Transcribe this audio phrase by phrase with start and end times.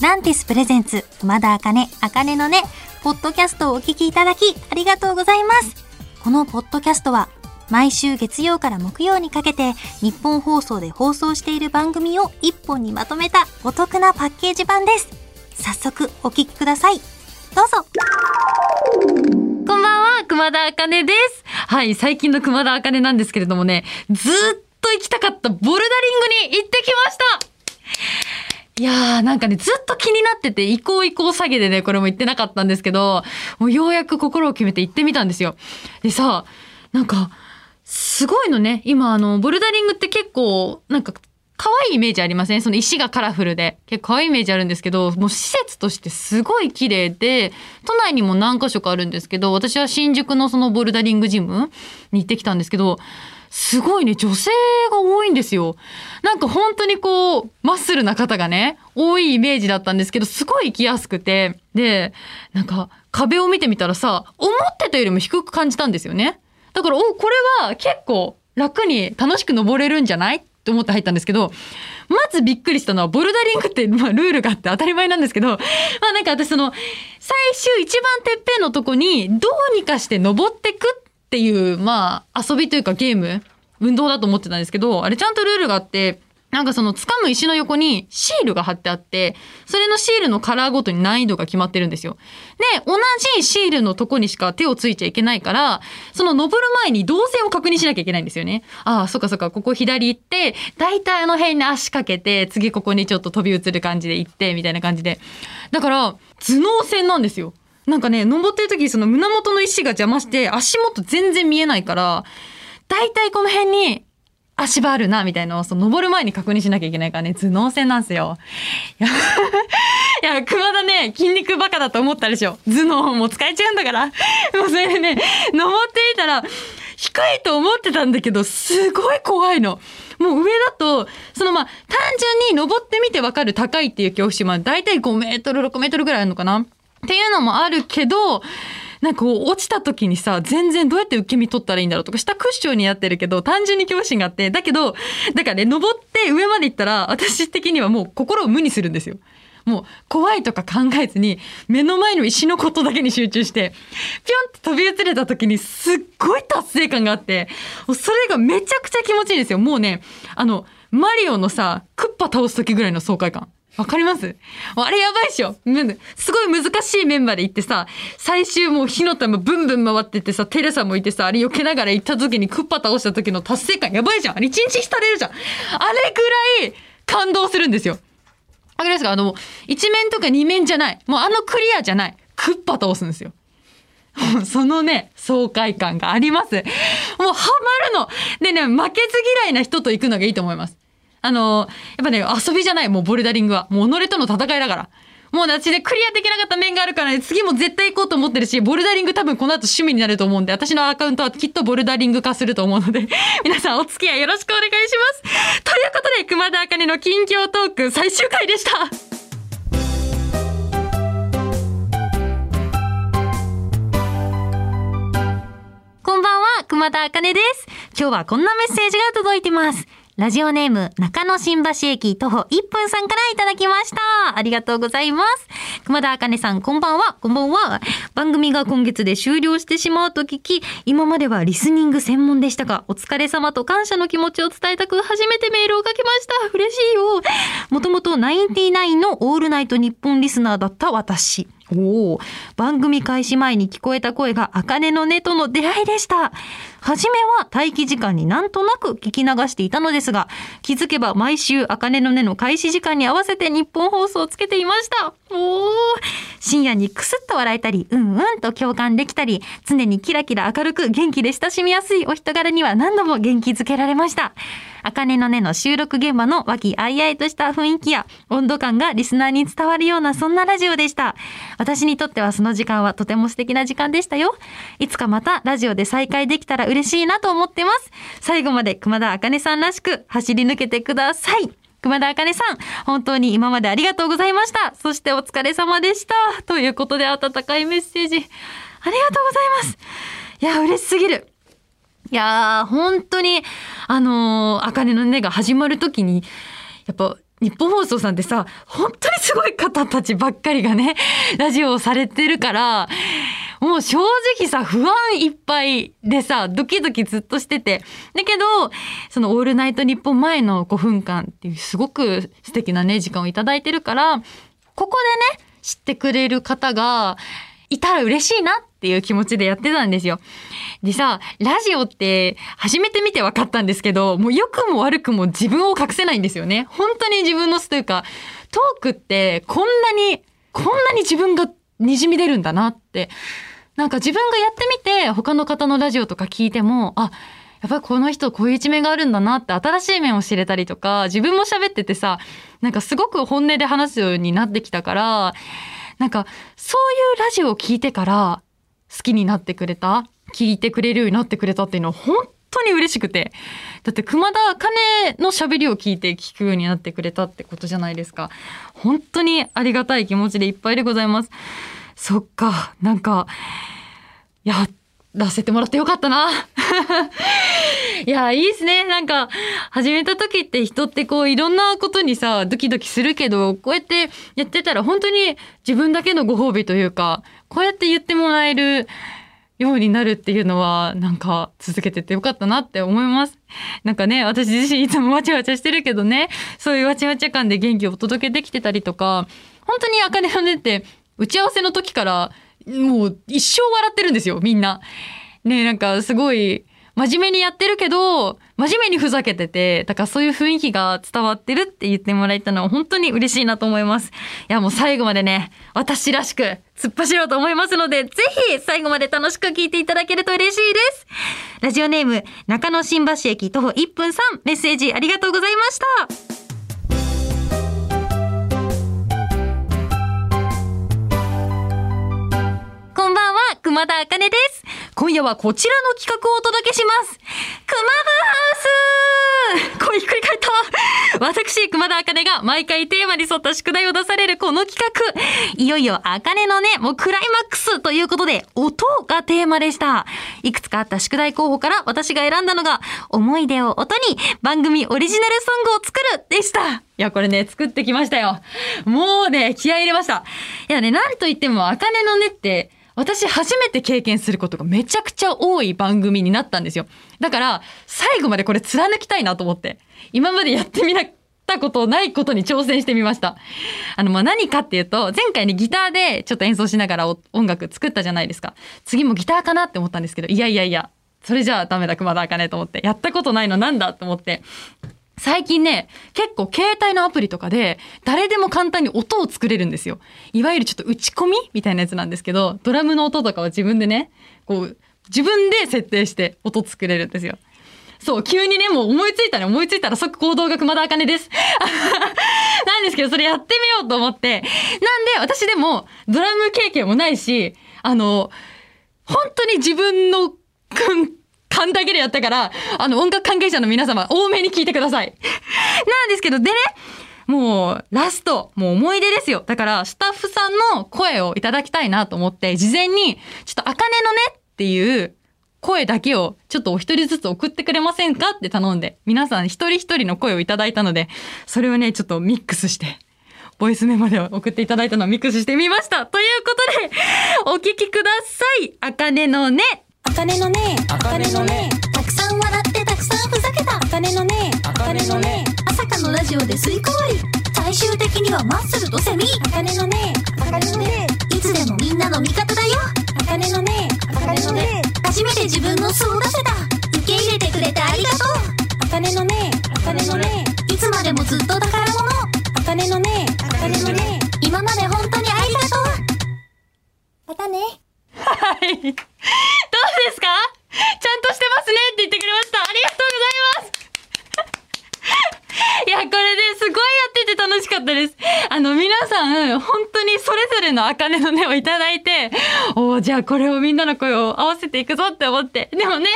[0.00, 2.62] ランティスプレゼンツ、熊田茜、茜のね、
[3.02, 5.84] ポッドキャストをお聞きいただき、ありがとうございます。
[6.24, 7.28] このポッドキャストは、
[7.68, 15.08] 毎週月曜から木曜にかけて、日本放送で放送している番組を一本にまとめたお得なパッケージ版です。
[15.52, 16.98] 早速、お聞きください。
[17.54, 17.84] どうぞ。
[19.04, 21.44] こんばんは、熊田茜です。
[21.44, 24.34] はい、最近の熊田茜なんですけれどもね、ずっ
[24.80, 27.50] と行きたかったボルダリングに行ってきました
[28.80, 33.22] いやーなんかね、ずっと気になってて、行こう行こう詐欺でね、これも行ってなかったんですけど、
[33.58, 35.54] もうようやく心を決めて行ってみたんですよ。
[36.02, 36.46] でさ、
[36.90, 37.30] なんか、
[37.84, 38.80] すごいのね。
[38.86, 41.12] 今、あの、ボルダリングって結構、なんか、
[41.58, 42.62] 可愛いイメージありません？
[42.62, 43.76] その石がカラフルで。
[43.84, 47.52] 結構可愛いイメージあるんですけど、もう施設としてすごい綺麗で、
[47.84, 51.70] 都内にも何箇所かあるんですけど、私は新宿のそのボルダリングジム
[52.12, 52.98] に行ってきたんですけど、
[53.50, 54.50] すごいね、女性
[54.90, 55.76] が多いんですよ。
[56.22, 62.12] なんか本当にこう、マッスルな方がね、多いイメージだったんですけど、すごい行きやすくて、で、
[62.52, 66.40] なんか壁を見てみたらさ、思ってたよりも低く感じたんですよね。
[66.72, 70.36] だから、お、これは結構楽に楽しく登れるんじゃない？
[70.36, 71.50] って思って入ったんですけど、
[72.08, 76.70] まずびっくりしたのは、ボルダリングって、まあ、ルールがあって当たり前なんですけど、まあなんか私その、
[77.18, 83.40] 最終一番てっぺんのとこに、どうにかして登ってくっっていう、まあ、遊びというかゲーム、
[83.78, 92.16] 運動だと思ってたんですけど、あれちゃんとルールがあって、なんかその掴む石の横にシールが貼ってあって、それのシールのカラーごとに難易度が決まってるんですよ。
[92.74, 92.96] で、同
[93.36, 95.80] じシールのとこにしか手をついちゃいけないから、
[96.12, 98.64] その登る前に動線を確認しなきゃいけないんですよね。
[98.82, 105.20] ああ、そっかそっか、ここ左行って、大体あの辺に足かけて、次ここにちょっと飛び移る感じで行って、みたいな感じで。
[105.70, 107.54] だから、頭脳戦なんですよ。
[107.86, 112.24] なんかね、登ってる時その胸元の石が邪魔して、足元全然見えないから、
[112.88, 114.04] 大体この辺に
[114.56, 118.36] 足場あるな、みたいなのを、その登る前に確認しなきゃいけないからね、頭脳戦なんですよ。
[119.00, 119.08] いや、
[120.32, 122.58] いや熊田ね、筋肉バカだと思ったでしょ。
[122.66, 124.06] 頭脳も使えちゃうんだから。
[124.06, 124.12] も
[124.66, 125.16] うそれでね、
[125.52, 126.44] 登ってみたら、
[126.96, 129.80] 低いと思ってたんだけど、すごい怖いの。
[130.18, 136.66] もう上だと、そのまあ、単純に登ってみてわかる高いっていう恐怖心は、だいたい5メートル、6メートルぐらいあるのかな
[137.04, 138.42] っていうのもあるけど、
[139.00, 144.94] なんかこう落ちた時にさ、全然どうやって受け身取ったらいいんだろうとか、下クッションになってるけど、単純に恐怖心があって、だけど、
[145.34, 149.16] だからね、登って上まで行ったら、私的にはもう心を無にするんですよ。
[149.64, 151.38] もう怖いとか考えずに、
[151.68, 153.72] 目の前の石のことだけに集中して、
[154.24, 157.48] ぴょんって飛び移れた時にすっごい達成感があって、
[157.86, 159.58] それがめちゃくちゃ気持ちいいんですよ。
[159.58, 160.02] もうね、
[160.34, 163.48] あの、マリオのさ、クッパ倒す時ぐらいの爽快感。
[163.76, 164.36] わかります？
[164.76, 165.56] あれやばいっしょ
[166.16, 167.86] すごい難しいメンバーで行ってさ、
[168.18, 176.14] 最終もう火の玉ブンブン回っててさ、テレサもいてさ、あれ避けながら行った時にクッパ倒した時の達成感やばいじゃんあれ一日浸れるじゃんあれ
[176.60, 176.74] ぐらい
[177.06, 177.94] 感動するんですよ。
[178.76, 179.12] わかりますか？
[179.12, 179.34] あの、
[179.66, 180.98] 一面とか二面じゃない。
[181.06, 182.16] もうあのクリアじゃない。
[182.36, 183.32] クッパ倒すんですよ。
[184.44, 186.54] そのね、爽快感があります。
[186.56, 187.48] もうハ
[187.84, 188.08] マるの。
[188.40, 189.08] でね、負けず
[189.44, 190.76] 嫌いな人と行くのがいいと思います。
[191.22, 191.68] あの、
[191.98, 193.66] やっぱね、遊びじゃない、もうボルダリングは。
[193.70, 194.88] もう己との戦いだから。
[195.32, 203.06] もうね私ね、クリアできなかった面があるからね、次も絶対行こうと思ってるし、ボルダリング多分この後趣味になると思うんで、私のアカウントはきっとボルダリング化すると思うので、
[203.44, 204.72] 皆さんお付き合いよろしくお願いし
[205.22, 205.62] ます。
[205.62, 208.70] ということで、熊田茜の近況トーク最終回でした。
[216.02, 217.66] こんばんは、熊田茜です。
[217.96, 219.99] 今日はこんなメッセージが届いてます。
[220.20, 224.36] ラジオネーム、中野新橋駅徒歩1分さんからいただきました。
[224.36, 225.48] ありがとうございます。
[225.84, 227.80] 熊田茜さん、こんばんは、こんばんは。
[228.14, 236.34] 番組が今月で終了してしまうと聞き、今まではリスニング専門でしたが、お疲れ様と感謝の気持ちを伝えたく初めてメールを書きました。
[236.52, 237.22] 嬉しいよ。
[237.70, 241.48] もともとナインティナインのオールナイトニッポンリスナーだった私。
[241.76, 242.20] おお、
[242.56, 246.32] 番組開始前に聞こえた声が、あかねのねとの出会いでした。
[246.80, 250.28] はじめは待機時間になんとなく聞き流していたのですが、
[250.62, 255.14] 気づけば毎週、あかねのねの開始時間に合わせて日本放送をつけていました。
[255.30, 255.70] おお、
[256.40, 264.32] 深夜にクスッと笑えたり、うんうんと共感できたり、常にキラキラ明るく元気で親しみやすいお人柄には何度も元気づけられました。
[264.82, 271.14] あかねのねの収録現場の和気あいあいとした雰囲気や温度感がリスナーに伝わるようなそんなラジオでした。
[271.58, 274.36] 私にとってはその時間はとても素敵な時間でしたよ。
[274.78, 277.90] いつかまたラジオで再会できたら嬉しいなと思ってます。
[278.20, 281.50] 最後まで熊田あかねさんらしく走り抜けてください。
[281.82, 284.74] 熊田あかねさん、本当に今までありがとうございました。
[284.74, 286.42] そしてお疲れ様でした。
[286.42, 289.78] ということで温かいメッセージ、ありがとうございます。
[290.40, 291.29] いや、嬉しすぎる。
[292.10, 293.42] いやー、本当に、
[293.86, 296.24] あのー、あかねのねが始まるときに、
[296.86, 300.96] やっぱ、日本放送さんってさ、本当にすごい方たちばっかりがね、
[301.38, 302.88] ラジオをされてるから、
[303.60, 303.98] もう正
[304.38, 307.82] 直さ、不安いっぱいでさ、ドキドキずっとしてて。
[308.14, 308.70] だけど、
[309.10, 314.22] そのオールナイト日本前の5分間っていうすごく素敵なね、時間をいただいてるから、
[314.74, 314.98] ここ
[315.36, 317.16] でね、知ってくれる方が
[317.68, 320.18] いたら嬉しいなっっていう気持ちでやってたんですよ。
[320.82, 326.66] でさ、ラジオって初めて見て分かったんですけど、もう良くも悪くも自分を隠せないんですよね。
[326.70, 328.04] 本当に自分の素というか、
[328.50, 330.22] トークってこんなに、
[330.52, 331.46] こんなに自分が
[331.78, 333.10] 滲み出るんだなって。
[333.76, 337.10] なんか自分がやってみて他の方のラジオとか聞いても、あ、
[337.60, 342.18] やっぱりこの人こういう一面があるんだなって新しい面を知れたりとか、自分も喋っててさ、
[342.62, 345.34] なんかすごく本音で話すようになってきたから、
[345.98, 348.42] なんかそういうラジオを聞いてから
[348.90, 353.32] 好きになってくれた聞いてくれるようになってくれたっていうのは本当に嬉しくて。
[353.82, 358.30] だって熊田茜の喋りを聞いて聞くようになってくれたってことじゃないですか。
[358.74, 361.30] 本当にありがたい気持ちでいっぱいでございます。
[361.96, 363.26] そっか、なんか、
[364.44, 364.66] や
[365.14, 366.30] らせてもらってよかったな。
[368.06, 368.84] いや、いいですね。
[368.84, 369.28] なんか、
[369.70, 375.36] 始めた時って人ってこういろんなことにさ、ドキドキするけど、こうやってやってたら本当に
[375.66, 378.86] 自分だけのご褒美というか、こうやって言ってもらえる
[379.58, 383.36] ようになるっていうのは、なんか続けててよかったなって思います。
[383.82, 389.26] なんかね、私自身いつもわちゃわちゃしてるけどね、そういうわちゃわちゃ感で元気をお届けできてたりとか、
[389.66, 390.84] 本当にあかねのねって、
[391.18, 392.30] 打ち合わせの時から、
[392.66, 394.80] もう一生笑ってるんですよ、みんな。
[395.44, 396.64] ねなんかすごい、
[396.96, 404.10] 真面目にやってるけど、真面目にふざけてて、だからそういう雰囲気が伝わってるって言ってもらえたのは本当に嬉しいなと思います。
[404.10, 408.10] いやもう最後までね、私らしく突っ走ろうと思いますので、ぜ
[408.50, 411.06] ひ最後まで楽しく聞いていただけると嬉しいです。
[411.62, 414.14] ラジオネーム、中野新橋駅徒歩1分3、
[414.44, 415.78] メッセージありがとうございまし
[416.18, 416.29] た。
[423.70, 424.64] 熊田茜です。
[424.96, 427.20] 今夜はこちらの企画をお届けします。
[427.68, 427.88] 熊部
[428.26, 431.24] ハウスこれひっくり返った。
[431.24, 435.54] 私、熊田茜が毎回テーマに沿った宿題を出されるこの企画。
[435.56, 440.04] いよいよ茜のね、もうクライマックスということで、音がテーマでした。
[440.42, 446.72] いくつかあった宿題候補から私が選んだのが、思い出を音に番組オリジナルソングを作るでした。
[446.72, 448.40] いや、これね、作ってきましたよ。
[448.84, 450.24] もうね、気合入れました。
[450.68, 456.86] いやね、なんといっても、あかねのねって、私初めて経験することがめちゃくちゃ多い番組になったんですよ。
[457.18, 459.78] だから、最後までこれ貫きたいなと思って。
[460.12, 461.02] 今までやってみな
[461.46, 463.36] たことないことに挑戦してみました。
[463.96, 468.54] あの、ま、何かっていうと、前回ね、ギターでちょっと演奏しながら音楽作ったじゃないですか。
[468.84, 470.90] 次もギターかなって思ったんですけど、いやいやいや、
[471.24, 472.80] それじゃあダメだ、熊田茜と思って。
[472.84, 474.42] やったことないのなんだと思って。
[475.20, 479.98] 最近ね、結構携帯のアプリとかで誰でも簡単に音を作れるんですよ。
[480.32, 484.10] いわゆるちょっと打ち込みみたいなやつなんですけど、ドラムの音とかは自分でね、
[484.46, 484.78] こう、
[485.10, 487.36] 自分で設定して音作れるんですよ。
[487.98, 491.28] そう、急にね、もう思いついたね、思いついたら即行動が熊田茜です。
[492.66, 494.40] なんですけど、それやってみようと思って。
[494.40, 494.50] なんで、
[495.18, 498.30] 私でもドラム経験もないし、あの、
[499.04, 500.32] 本当に自分の、
[501.60, 505.06] 勘だけでやったから、あの、音楽関係者の皆様、多めに聞いてください。
[505.06, 506.56] なんですけど、でね、
[507.26, 509.44] もう、ラスト、もう思い出ですよ。
[509.46, 515.14] だから、スタッフさんの声をいただきたいなと思って、事前に、ちょっと、あかねのねっていう
[515.60, 521.08] 声だけを、ちょっとお一人ずつ送ってくれませんかって頼んで、皆さん一人一人の声をいただいたので、
[521.46, 522.98] それをね、ちょっとミックスして、
[523.58, 526.06] ボイスメモで送っていただいたのをミックスしてみました。
[526.06, 526.90] ということで、
[527.52, 528.72] お聞きください。
[528.80, 529.62] あかねのね。
[530.04, 531.68] あかねのねあかねのね。
[531.92, 533.76] たくさん笑ってたくさんふざけた。
[533.76, 535.44] あかねのねあかねのね。
[535.66, 537.14] 朝霞のラジオで吸い込まれ。
[537.54, 539.24] 最終的にはマッスルとセミ。
[539.46, 541.06] あかねのねあかねのね。
[541.30, 542.68] いつでもみんなの味方だよ。
[543.20, 543.88] あかねのね。
[544.08, 546.52] あかねのね初めて自分の素を出せた。
[546.98, 548.32] 受け入れてくれてありがとう。
[548.80, 550.44] あかねのねあかねのね。
[550.72, 551.59] いつまでもずっと
[569.70, 572.30] 本当にそれぞれの茜の音をいただいて、
[572.74, 575.68] おーじゃあこれをみんなの声を合わせていくぞって思って。
[575.72, 576.06] でもね、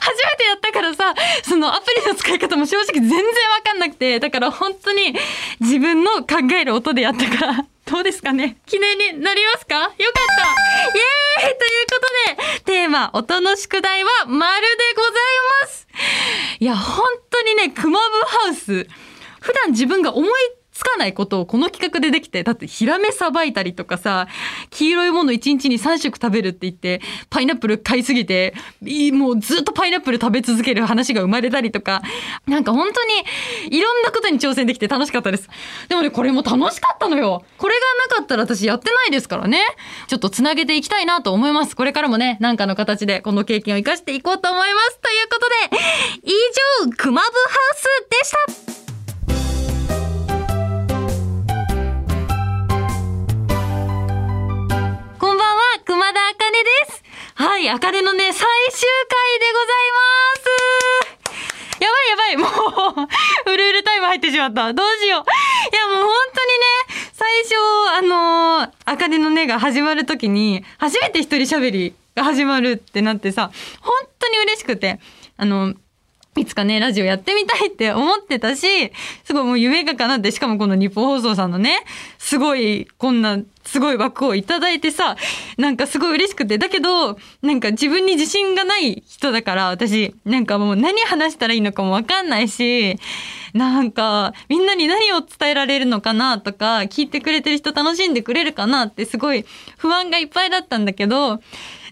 [0.00, 3.24] 初めてやったからさ、そのアプリの使い方も正直全然わ
[3.64, 5.14] かんなくて、だから本当に
[5.60, 8.58] 自分の考える音でやったから、どうですかね？
[8.66, 9.76] 記念になりますか？
[9.76, 10.04] よかった！
[10.04, 11.00] イ
[11.46, 11.58] エーイ！
[11.58, 12.00] というこ
[12.36, 15.12] とで、テーマ、音の宿題は丸でござい
[15.62, 15.88] ます。
[16.60, 18.86] いや、本当にね、クマブハウス、
[19.40, 20.30] 普段自分が思い
[20.78, 24.28] つかないことをこの企画でできて、だってヒラメさばいたりとかさ、
[24.70, 28.54] 黄色いもの1日に3食食べるって言って、パイナップル買いすぎて、
[29.12, 32.02] もうずっとパイナップル食べ続ける話が生まれたりとか、
[32.46, 35.48] なんか本当にいろんなことに挑戦できて楽しかったです。
[35.88, 37.44] でもね、これも楽しかったのよ。
[37.56, 37.80] これが
[38.10, 39.60] なかったら私やってないですからね。
[40.06, 41.74] ちょっとつなげていきたいなと思います。
[41.74, 45.00] これからもね、なんかの形でこの経験を生かしていこうと思います。
[45.00, 45.76] ということで、
[46.22, 46.30] 以
[46.86, 47.32] 上、クマブハ
[47.72, 47.82] ウス
[48.56, 48.77] でした。
[57.68, 61.28] い、あかねのね、最終回でございます。
[61.80, 62.48] やばいやばい、も
[63.46, 64.72] う、うるうるタイム入ってしまった。
[64.72, 65.20] どうしよう。
[65.20, 67.54] いや、もう本当にね、最初、
[67.98, 74.98] あのー、あかねのねが始まるときに、初めて一人喋りが始まるってなってさ、本当に嬉しくて、
[75.36, 75.74] あの、
[76.36, 78.92] いつかね、ラジオやってみたいって思ってたし、
[79.24, 81.84] すごいもう夢が叶って、しかもこの日本放送さんのね、
[82.18, 85.16] すごい、こんな、すごい枠をいただいてさ、
[85.58, 92.96] なんかすごい嬉しくて、だけど、なんか自分に自信がない人だから、私、なんかもう何話したらいいのかもわかんないし、
[93.52, 99.44] なんか、みんなに何を伝えられるのかなとか、聞いてくれてる人楽しんでくれるかなってすごい
[99.76, 101.42] 不安がいっぱいだったんだけど、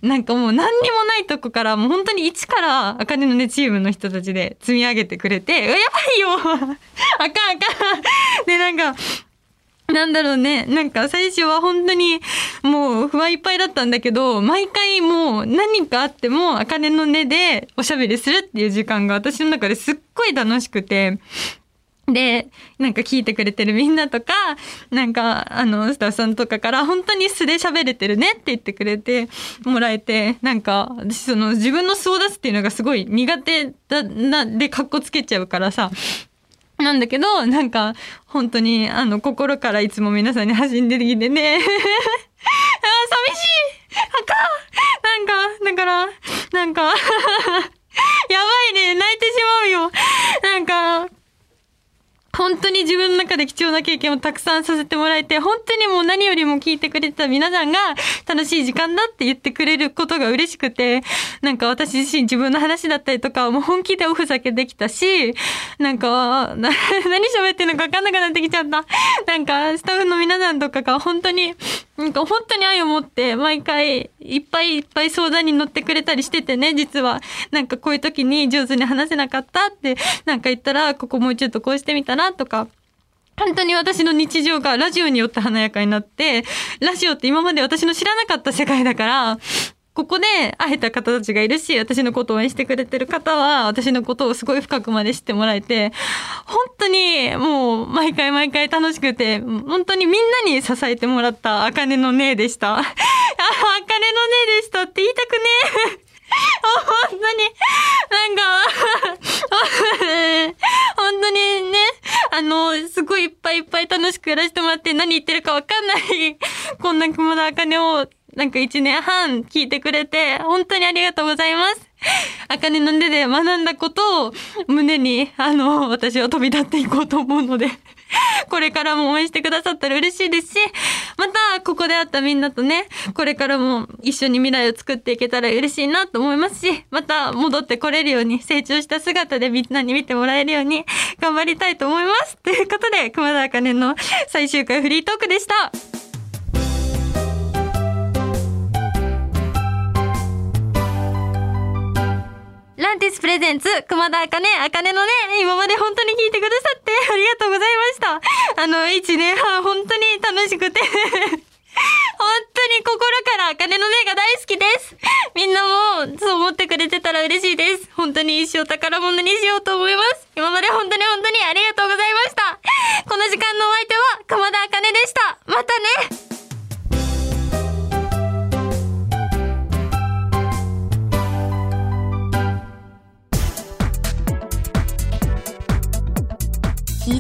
[0.00, 8.47] なんかもう何にもないとこから、もう本当に一から、あかねのねチームの人たちで積み上げてくれて、うわやばいよあかんあかん。
[8.47, 8.95] で、なんか、
[9.93, 10.64] なんだろうね。
[10.66, 12.21] なんか最初は本当に
[12.62, 21.19] もう不安いっぱいだったんだけど、毎回もう何かあっても、あかねの根でおしゃべりするっていう時間が私の中ですっごい楽しくて、
[22.09, 24.33] で、なんか聞いてくれてるみんなとか、
[24.90, 29.28] なんか、あの、スタッフさんとかから、本当に素で喋れてるねって言ってくれて
[29.64, 35.90] もらえて、なんか、私その自分の素を出すっていうのがすごい苦手だな、で、かっこつけちゃうからさ、
[36.87, 37.95] なんだけど、なんか、
[38.26, 41.57] 本当に、あの、心からいつも皆さんに走んできてね。
[41.59, 41.66] あ、寂
[43.37, 43.47] しい
[43.99, 44.35] あか
[45.02, 46.07] なんか、だから、
[46.52, 46.95] なんか、 やば
[48.71, 49.90] いね、泣いてしまうよ。
[50.45, 51.15] なんか、
[52.37, 57.78] 本当に自分の中で貴重な経験をたくさんさせてもらえて、本当にもう何よりも聞いてくれてた皆さんが
[58.26, 61.02] 楽しい時間だって言ってくれることが嬉しくて、
[61.40, 65.35] なんか私自身自分の話だったりとか、もう本気でおふざけできたし、
[65.78, 68.85] なんか、 何喋ってんのか分かんなくなってきちゃった。
[69.26, 71.55] なんか、スタッフの皆さんとかが本当に、
[71.97, 77.21] なんか本当に愛を持って、毎回いっぱいいっぱい相談に乗ってくれたりしててね、実は。
[77.50, 82.69] なんかこういう時に上手に話せなかったって、なんか言ったら、ここもうちょっとこうしてみたらとか。
[83.38, 86.45] 本当に私の日常がラジオによって華やかになって、
[86.81, 89.38] ラジオって今まで私の知らなかった世界だから、
[89.97, 90.26] ここで
[90.59, 95.91] 会えた方たちがいるし、私のことを応援してくれてる方は、私のことをすごい深くまで知ってもらえて、
[96.45, 102.75] 本当にもう毎回毎回楽しくて、本当にみんなに支えてもらったあかねのねでした。
[102.75, 103.00] あ、あかねのね
[104.61, 105.38] でしたって言いたくね
[106.03, 106.07] え。
[107.09, 107.23] 本当に、
[108.11, 108.43] なんか、
[110.97, 111.79] 本当にね、
[112.33, 116.37] あの、すごいいっぱいいっぱい楽しくやらせてもらって何言ってるかわかんない、
[116.83, 121.90] こんな熊田あかねを、なんか一年半聞いてくれて、本当にありがとうございます。
[122.49, 124.33] あかねの根で学んだことを
[124.69, 127.71] 胸に、あの、私は飛び立っていこうと思うので、
[128.50, 130.55] これからも応援してくださったら嬉しいですし、
[131.16, 140.85] また、ここで会ったみんなとね、これからも一緒に未来を作っていけたら嬉しいなと思いますし、また戻ってこれるように、成長した姿でみんなに見てもらえるように
[141.21, 142.37] 頑張りたいと思います。
[142.43, 143.97] ということで、熊田あかねの
[144.28, 145.96] 最終回フリートークでした。
[152.97, 158.00] ンティスプレゼンツ、熊田あかね、あかねのね、今まで本当に聞いてくださってありがとうございまし
[158.57, 158.62] た。
[158.62, 160.88] あの、一年半本当に楽しくて、 本
[162.57, 164.97] 当に心からあかねのねが大好きです。
[165.35, 165.62] みんな
[166.09, 167.91] もそう思ってくれてたら嬉しいです。
[167.95, 170.26] 本当に一生宝物にしようと思います。
[170.35, 172.59] 今まで本当に本当にありがとうございました。
[173.11, 175.38] この時間のお相手は熊田あかねでした。
[175.45, 175.79] また
[176.33, 176.36] ね